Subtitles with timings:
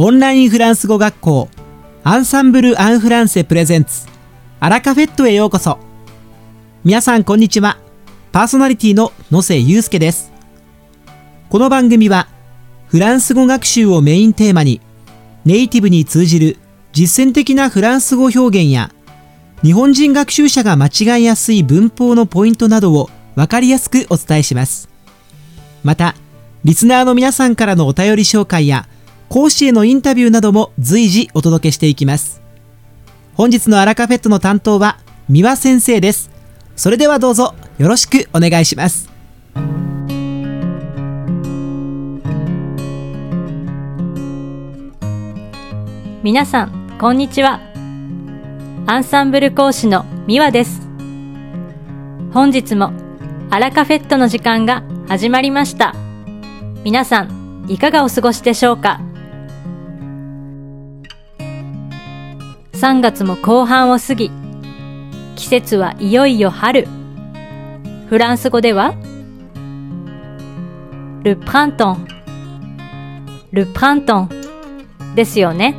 [0.00, 1.48] オンラインフランス語学校
[2.04, 4.06] アンサンブル・アン・フランセプレゼンツ
[4.60, 5.76] アラカフェットへようこそ。
[6.84, 7.78] 皆さんこんにちは。
[8.30, 10.30] パーソナリティの野瀬祐介です。
[11.50, 12.28] この番組は
[12.86, 14.80] フランス語学習をメインテーマに
[15.44, 16.58] ネイティブに通じる
[16.92, 18.92] 実践的なフランス語表現や
[19.64, 20.86] 日本人学習者が間
[21.16, 24.88] 違いやすい文法のポイントなどを分かりやすくお伝えします。
[25.82, 26.14] また
[26.62, 28.86] リスナーの皆さんからのお便り紹介や
[29.28, 32.40] 講師へのインタビューなども随時お届けしていきます。
[33.34, 36.30] 本日のアラカフェットの担当は三輪先生です。
[36.76, 39.10] それではどうぞよろしくお願いします。
[46.22, 47.60] 皆さんこんにちは。
[48.86, 50.80] アンサンブル講師のミワです。
[52.32, 52.92] 本日も
[53.50, 55.94] アラカフェットの時間が始まりました。
[56.82, 59.00] 皆さんいかがお過ごしでしょうか？
[62.78, 64.30] 3月も後半を過ぎ
[65.34, 66.86] 季節はいよいよ春。
[68.08, 68.94] フランス語では
[71.24, 72.06] ルプラントン
[73.50, 74.30] ルプラントン
[75.16, 75.74] ですよね。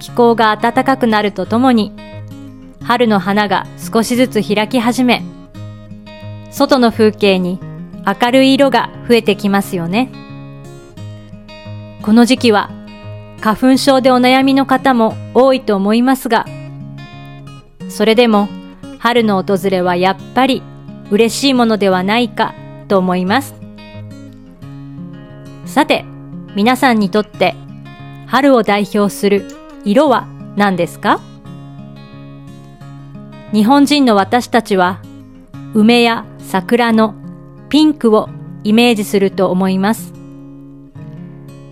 [0.00, 1.92] 気候が暖かくなるとともに
[2.82, 5.22] 春の花が少しずつ開き始め
[6.50, 7.60] 外の風景に
[8.06, 10.10] 明るい色が増えてきますよね。
[12.00, 12.70] この時期は
[13.42, 16.46] 花粉症でお悩みの方も多いと思いますが
[17.88, 18.48] それでも
[18.98, 20.62] 春の訪れはやっぱり
[21.10, 22.54] 嬉しいものではないか
[22.86, 23.54] と思います
[25.66, 26.04] さて
[26.54, 27.56] 皆さんにとって
[28.26, 29.48] 春を代表する
[29.84, 31.20] 色は何ですか？
[33.52, 35.02] 日本人の私たちは
[35.74, 37.14] 梅や桜の
[37.68, 38.28] ピンクを
[38.64, 40.12] イメージすると思います。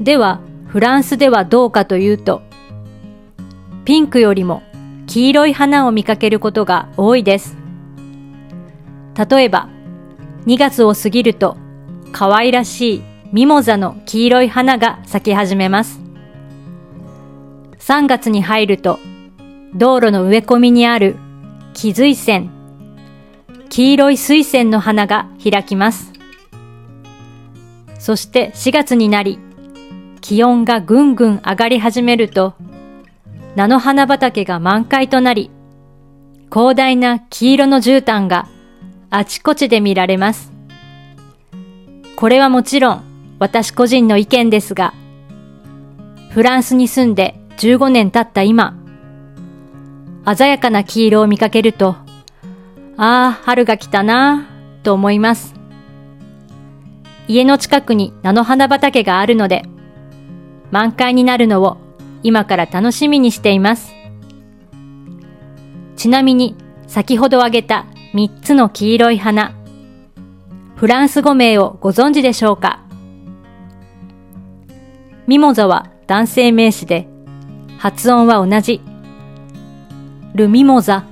[0.00, 2.42] では、フランスではどうかというと、
[3.84, 4.62] ピンクよりも
[5.08, 7.56] 黄色い花を見かけることが多いです。
[9.28, 9.68] 例えば、
[10.46, 11.56] 2月を過ぎると
[12.12, 16.00] 可愛らしいミモザの黄色い花が咲き始めます。
[17.80, 19.00] 3月に入ると
[19.74, 21.16] 道路の植え込みにある
[21.74, 22.48] 木髄線、
[23.70, 26.12] 黄色い水仙の花が開きます。
[27.98, 29.40] そして4月になり、
[30.20, 32.54] 気温がぐんぐん上がり始めると、
[33.56, 35.50] 菜の花畑が満開となり、
[36.52, 38.48] 広大な黄色の絨毯が
[39.10, 40.52] あちこちで見られます。
[42.16, 43.04] これはもちろん
[43.38, 44.94] 私個人の意見ですが、
[46.30, 48.76] フランスに住んで15年経った今、
[50.36, 51.96] 鮮やかな黄色を見かけると、
[52.96, 55.54] ああ、春が来たなぁ、と思います。
[57.26, 59.64] 家の近くに菜の花畑があるので、
[60.70, 61.78] 満開になるのを
[62.22, 63.92] 今から楽しみにしています。
[65.96, 69.54] ちなみに、先ほど挙げた3つの黄色い花、
[70.76, 72.80] フランス語名をご存知でしょうか？
[75.26, 77.06] ミモザは男性名詞で、
[77.78, 78.80] 発音は同じ。
[80.34, 81.04] ルミモザ、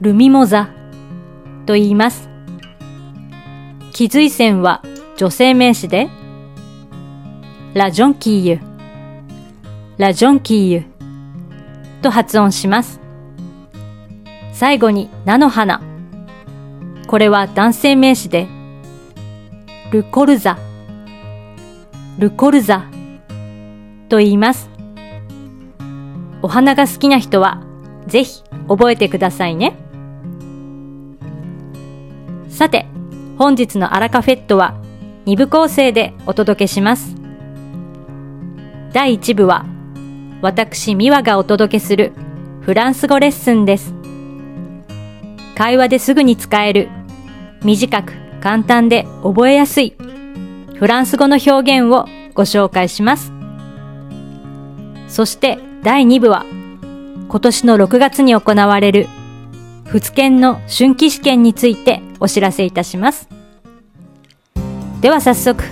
[0.00, 0.68] ルミモザ
[1.64, 2.28] と言います。
[3.92, 4.82] 気髄線は
[5.16, 6.08] 女性名詞で、
[7.78, 8.58] ラジョンキーユ、
[9.98, 10.82] ラジョンキーユ
[12.02, 12.98] と発音します。
[14.52, 15.80] 最後に菜の花。
[17.06, 18.48] これは男性名詞で、
[19.92, 20.58] ルコルザ、
[22.18, 22.84] ルコルザ
[24.08, 24.68] と言います。
[26.42, 27.62] お花が好きな人は
[28.08, 29.76] ぜひ覚えてくださいね。
[32.48, 32.86] さて、
[33.38, 34.74] 本日のアラカフェットは
[35.26, 37.27] 2部構成でお届けします。
[38.92, 39.66] 第1部は、
[40.40, 42.12] 私、ミワがお届けする
[42.62, 43.92] フランス語レッスンです。
[45.54, 46.88] 会話ですぐに使える、
[47.62, 49.96] 短く簡単で覚えやすい
[50.76, 53.32] フランス語の表現をご紹介します。
[55.08, 56.46] そして第2部は、
[57.28, 59.06] 今年の6月に行われる
[59.84, 63.28] 仏研の春季試験についてお知らせいたします。
[65.02, 65.62] では早速、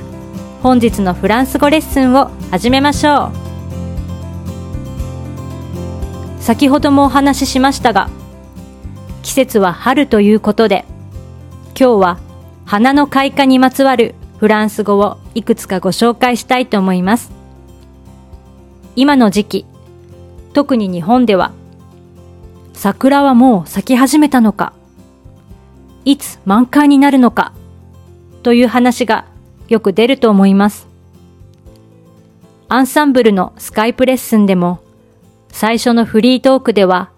[0.62, 3.30] 本日のフランス語レッスンを始めましょ
[6.40, 6.42] う。
[6.42, 8.08] 先ほどもお話ししましたが、
[9.22, 10.84] 季節は春ということで、
[11.78, 12.18] 今日は
[12.64, 17.30] 花の開花にまつわるフランス語をいくつかご紹介したいと思います。
[18.96, 19.66] 今の時期、
[20.54, 21.52] 特に日本では
[22.72, 24.72] 桜はもう咲き始めたのか
[26.06, 27.52] いつ満開になるのか
[28.42, 29.26] という話が
[29.68, 30.86] よく出ると思います。
[32.68, 34.80] アンサンブルのスカイプレッスンでも、
[35.48, 37.10] 最初のフリートークでは、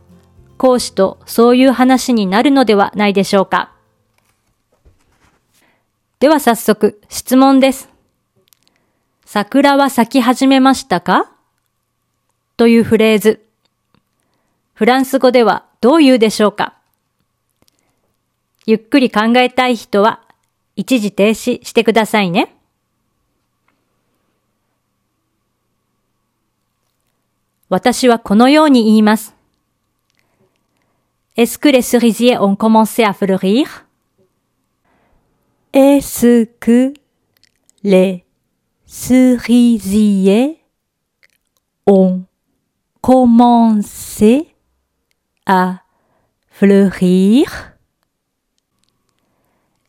[0.56, 3.72] 講師とそういう話になるのではないでしょうか。
[6.20, 7.88] では早速、質問です。
[9.24, 11.30] 桜は咲き始めましたか？
[12.56, 13.44] というフレーズ。
[14.74, 16.74] フランス語ではどう言うでしょうか？
[18.66, 20.22] ゆっくり考えたい人は
[20.78, 22.54] 一時停止してくださいね。
[27.68, 29.34] 私はこのように言います。
[31.36, 33.86] Est-ce que les cerisiers ont commencé à fleurir?
[35.72, 36.94] Est-ce que
[37.82, 38.24] les
[38.86, 40.60] cerisiers
[41.86, 42.22] ont
[43.00, 44.54] commencé
[45.44, 45.82] à
[46.50, 47.77] fleurir?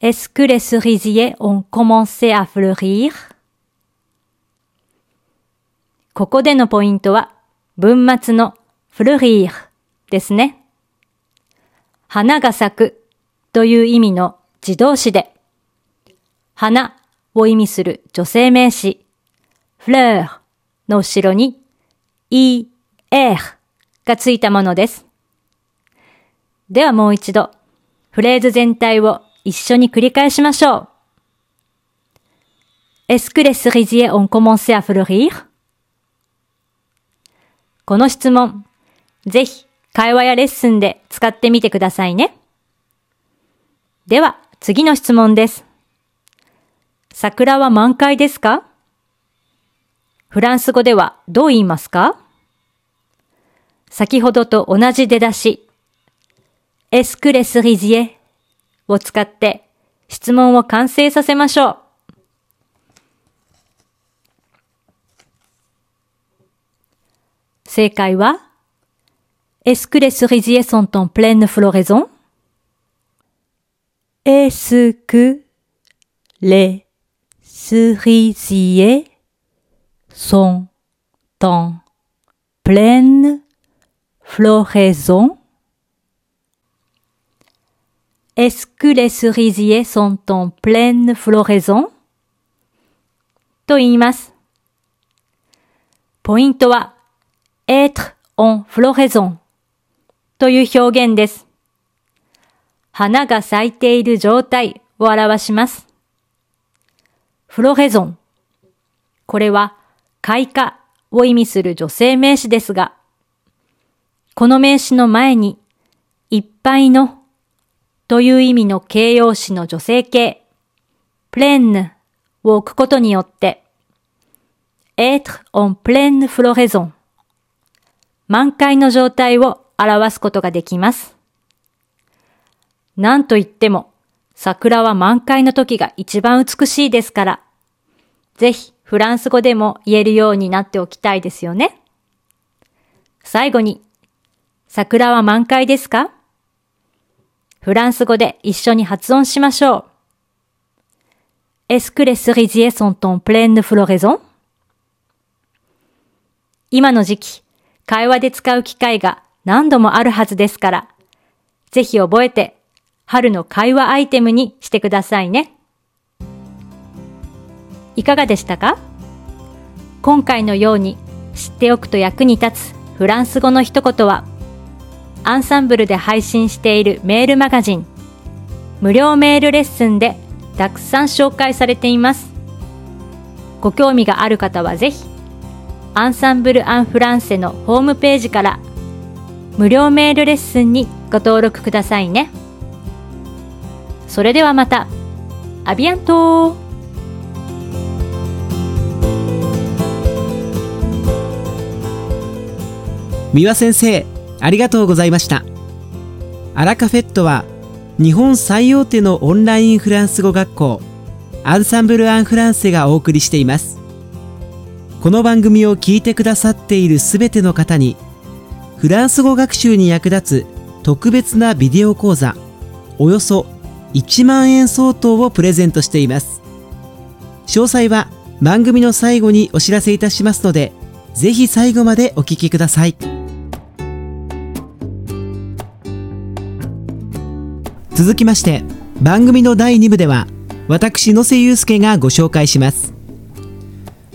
[0.01, 3.11] Est-ce que les cerisiers ont commencé à fleurir?
[6.13, 7.33] ここでのポイントは
[7.77, 8.53] 文末の
[8.91, 9.51] フルリー
[10.09, 10.63] ですね。
[12.07, 13.03] 花が咲く
[13.51, 15.33] という意味の自動詞で、
[16.55, 16.95] 花
[17.35, 19.05] を意味する女性名詞、
[19.79, 20.39] フレー
[20.87, 21.59] の後ろに、
[22.29, 22.67] イ
[23.11, 23.37] エー
[24.05, 25.05] がついたものです。
[26.69, 27.51] ではもう一度、
[28.11, 30.87] フレーズ全体を一緒に繰り返しましょう。
[33.07, 35.45] Est-ce que les cerisiers ont commencé à fleurir?
[37.85, 38.65] この質問、
[39.25, 42.37] ぜひ会話やレッスンで使ってみてくださいね。
[44.05, 45.65] では、次の質問です。
[47.11, 48.63] 桜は満開ですか？
[50.27, 52.19] フランス語ではどう言いますか？
[53.89, 55.67] 先ほどと同じ出だし、
[56.91, 58.18] エスクレスリジエ
[58.89, 59.69] を使って
[60.09, 61.77] 質問を完成させましょう。
[67.65, 68.39] 正解は
[69.63, 72.09] Est-ce que les cerisiers sont en pleine floraison?
[74.25, 75.41] Est-ce que
[76.41, 76.85] les
[77.41, 79.05] cerisiers
[80.13, 80.67] sont
[81.41, 81.75] en
[82.63, 83.41] pleine
[84.23, 85.38] floraison?
[88.39, 91.89] Est-ce que les cerisiers sont en pleine floraison?
[93.67, 94.33] と言います。
[96.23, 96.95] ポイントは
[97.67, 99.33] être en floraison
[100.37, 101.47] という表現です。
[102.93, 105.85] 花が咲いている状態を表します。
[107.45, 108.17] フロレゾン。
[109.25, 109.75] これは
[110.21, 110.79] 開花
[111.11, 112.93] を意味する女性名詞ですが、
[114.33, 115.57] この名詞の前に
[116.29, 117.18] いっぱいの
[118.09, 120.41] という意味の形容詞の女性形、
[121.29, 121.93] プレンヌ
[122.43, 123.63] を置くことによって、
[124.97, 126.89] être en pleine floraison
[128.27, 131.15] 満開の状態を表すことができます。
[132.97, 133.91] なんといっても、
[134.33, 137.41] 桜は満開の時が一番美しいですから、
[138.37, 141.79] ぜひフランス語でも言えるようになっておきたいですよね。
[143.23, 143.83] 最後に、
[144.67, 146.09] 桜は満開ですか？
[147.69, 149.85] フランス語で一緒に発音しましょ
[151.69, 151.71] う。
[151.71, 154.21] Est-ce que les cerisiers sont en pleine floraison?
[156.71, 157.43] 今の時期、
[157.85, 160.87] 会話で使う機会が何度もあるはずですから、
[161.69, 162.55] ぜひ覚えて
[163.05, 165.53] 春の会話アイテムにしてくださいね。
[167.95, 168.79] いかがでしたか？
[170.01, 170.97] 今回のように
[171.35, 174.25] 知っておくと役に立つフランス語の一言は、
[175.23, 177.85] アンサンブルで配信しているメールマガジン、
[178.81, 180.15] 無料メールレッスンで
[180.57, 182.29] たくさん紹介されています。
[183.61, 185.03] ご興味がある方はぜひ
[185.93, 188.59] アンサンブル・アン・フランセのホームページから
[189.57, 192.29] 無料メールレッスンにご登録くださいね。
[194.07, 194.87] それではまた。
[195.65, 196.55] アビアント
[203.33, 204.05] 三輪先生、
[204.39, 205.43] ありがとうございました。
[206.55, 207.45] アラカフェットは
[207.97, 210.81] 日本最大手のオンラインフランス語学校
[211.43, 213.79] アンサンブル・アン・フランセがお送りしています。
[215.01, 217.95] この番組を聞いてくださっているすべての方に
[218.77, 220.45] フランス語学習に役立つ
[220.83, 222.35] 特別なビデオ講座
[222.97, 223.45] およそ
[223.93, 226.41] 1万円相当をプレゼントしています
[227.47, 228.09] 詳細は
[228.41, 230.73] 番組の最後にお知らせいたしますので
[231.13, 233.08] ぜひ最後までお聞きください
[237.99, 238.63] 続きまして
[239.01, 240.25] 番組の第2部では
[240.69, 242.93] 私野瀬祐介がご紹介します。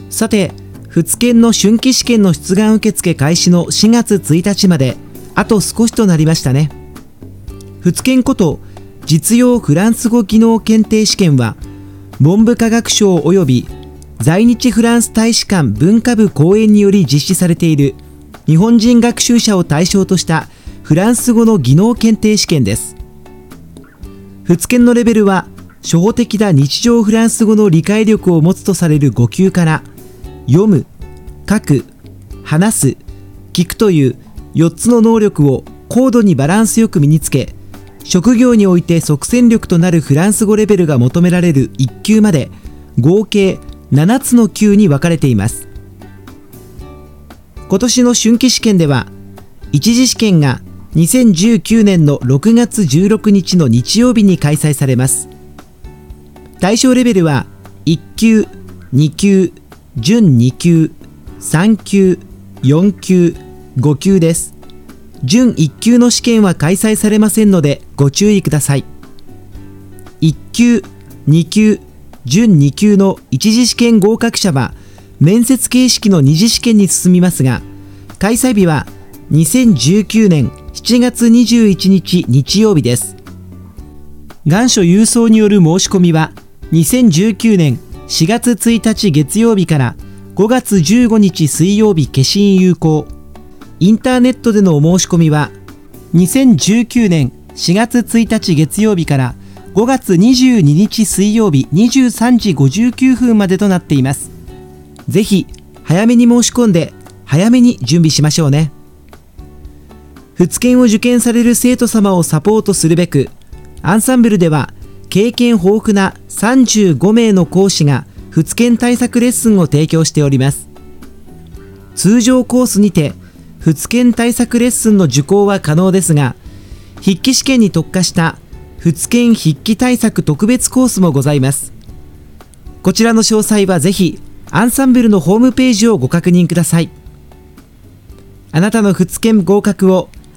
[0.09, 0.53] さて
[0.89, 4.97] 仏研の春季試験の出願受付開始の4月1日まで
[5.35, 6.71] あと少しとなりましたね。
[7.83, 8.59] 仏研こと
[9.05, 11.55] 実用フランス語技能検定試験は
[12.23, 13.69] 文部科学省及び
[14.19, 17.95] 在日フランス大使館文化部講演により実施されている
[18.47, 20.49] 日本人学習者を対象とした
[20.83, 22.94] フランス語の技能検定試験です。
[24.45, 25.47] 仏研のレベルは
[25.83, 29.83] 初歩的な日常フランス語の理解力を持つとされる5級から
[30.47, 30.85] 読む、
[31.49, 31.85] 書く、
[32.45, 32.97] 話す、
[33.55, 34.19] 聞くという
[34.55, 37.55] 4つの能力を高度にバランスよく身につけ
[38.05, 42.51] 職業において即戦力となるフランス語レベルが求められる1級まで
[43.01, 43.59] 合計
[43.93, 45.69] 7つの級に分かれています。
[47.69, 49.07] 今年の春季試験では
[49.73, 50.61] 一次試験が
[50.95, 55.29] 2019年の6月16日の日曜日に開催されます。
[56.61, 57.47] 対象レベルは
[57.85, 58.47] 1級
[58.95, 59.53] 2級
[59.97, 60.93] 準2級
[61.41, 62.21] 3級
[62.63, 63.35] 4級
[63.77, 64.55] 5級です。
[65.25, 68.85] 準1級の試験は開催されませんのでご注意ください。
[70.21, 70.85] 1級
[71.29, 71.81] 2級
[72.25, 74.73] 準2級の一次試験合格者は
[75.19, 77.63] 面接形式の二次試験に進みますが
[78.19, 78.87] 開催日は
[79.31, 83.17] 2019年7月21日日曜日です。
[84.47, 86.31] 願書郵送による申し込みは
[86.73, 89.97] 2019年4月1日月曜日から
[90.35, 93.07] 5月15日水曜日消印有効。
[93.81, 95.51] インターネットでのお申し込みは
[96.13, 99.35] 2019年4月1日月曜日から
[99.73, 104.31] 5月22日水曜日23時59分までとなっています。
[105.09, 105.47] ぜひ
[105.83, 106.93] 早めに申し込んで
[107.25, 108.71] 早めに準備しましょうね。
[110.35, 113.29] 仏研を受験される生徒様をサポートするべく
[113.83, 114.73] アンサンブルでは
[115.09, 120.69] 経験豊富な35名の講師が仏研対策レッスンを提供しております。
[121.95, 123.13] 通常コースにて
[123.61, 126.35] 仏研対策レッスンの受講は可能ですが
[126.97, 128.37] 筆記試験に特化した
[128.79, 131.73] 仏研筆記対策特別コースもございます。
[132.83, 136.91] こちらの詳細はぜひアンサンブルのホームページをご確認ください。
[138.51, 140.09] あなたの仏研合格を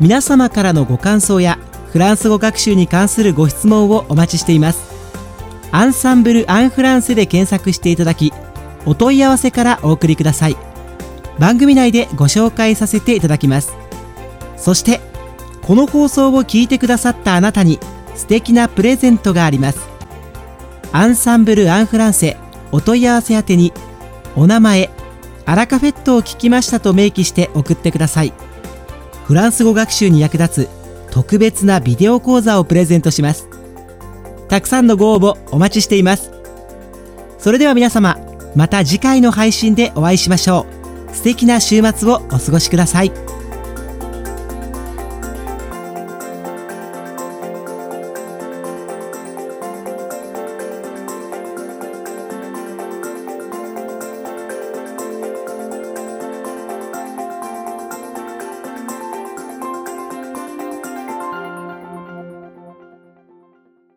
[0.00, 1.58] 皆様からのご感想や
[1.92, 4.88] フランス語学習に関するご質問をお待ちしています。
[5.72, 8.32] アンサンブル・アン・フランセで検索していただき
[8.86, 10.56] お問い合わせからお送りください。
[11.38, 13.74] 番組内でご紹介させていただきます。
[14.56, 15.00] そして
[15.62, 17.78] この放送を聞いてくださったあなたに
[18.14, 19.80] 素敵なプレゼントがあります。
[20.92, 22.36] アンサンブル・アン・フランセ
[22.72, 23.72] お問い合わせ宛てに
[24.36, 24.90] お名前
[25.44, 28.32] アラカフェットを聞きましたと明記して送ってください。
[29.28, 30.68] フランス語学習に役立つ
[31.10, 33.46] 特別なビデオ講座をプレゼントします。
[34.48, 36.32] たくさんのご応募お待ちしています。
[37.36, 38.16] それでは皆様
[38.56, 40.64] また次回の配信でお会いしましょ
[41.10, 41.14] う。
[41.14, 43.27] 素敵な週末をお過ごしください。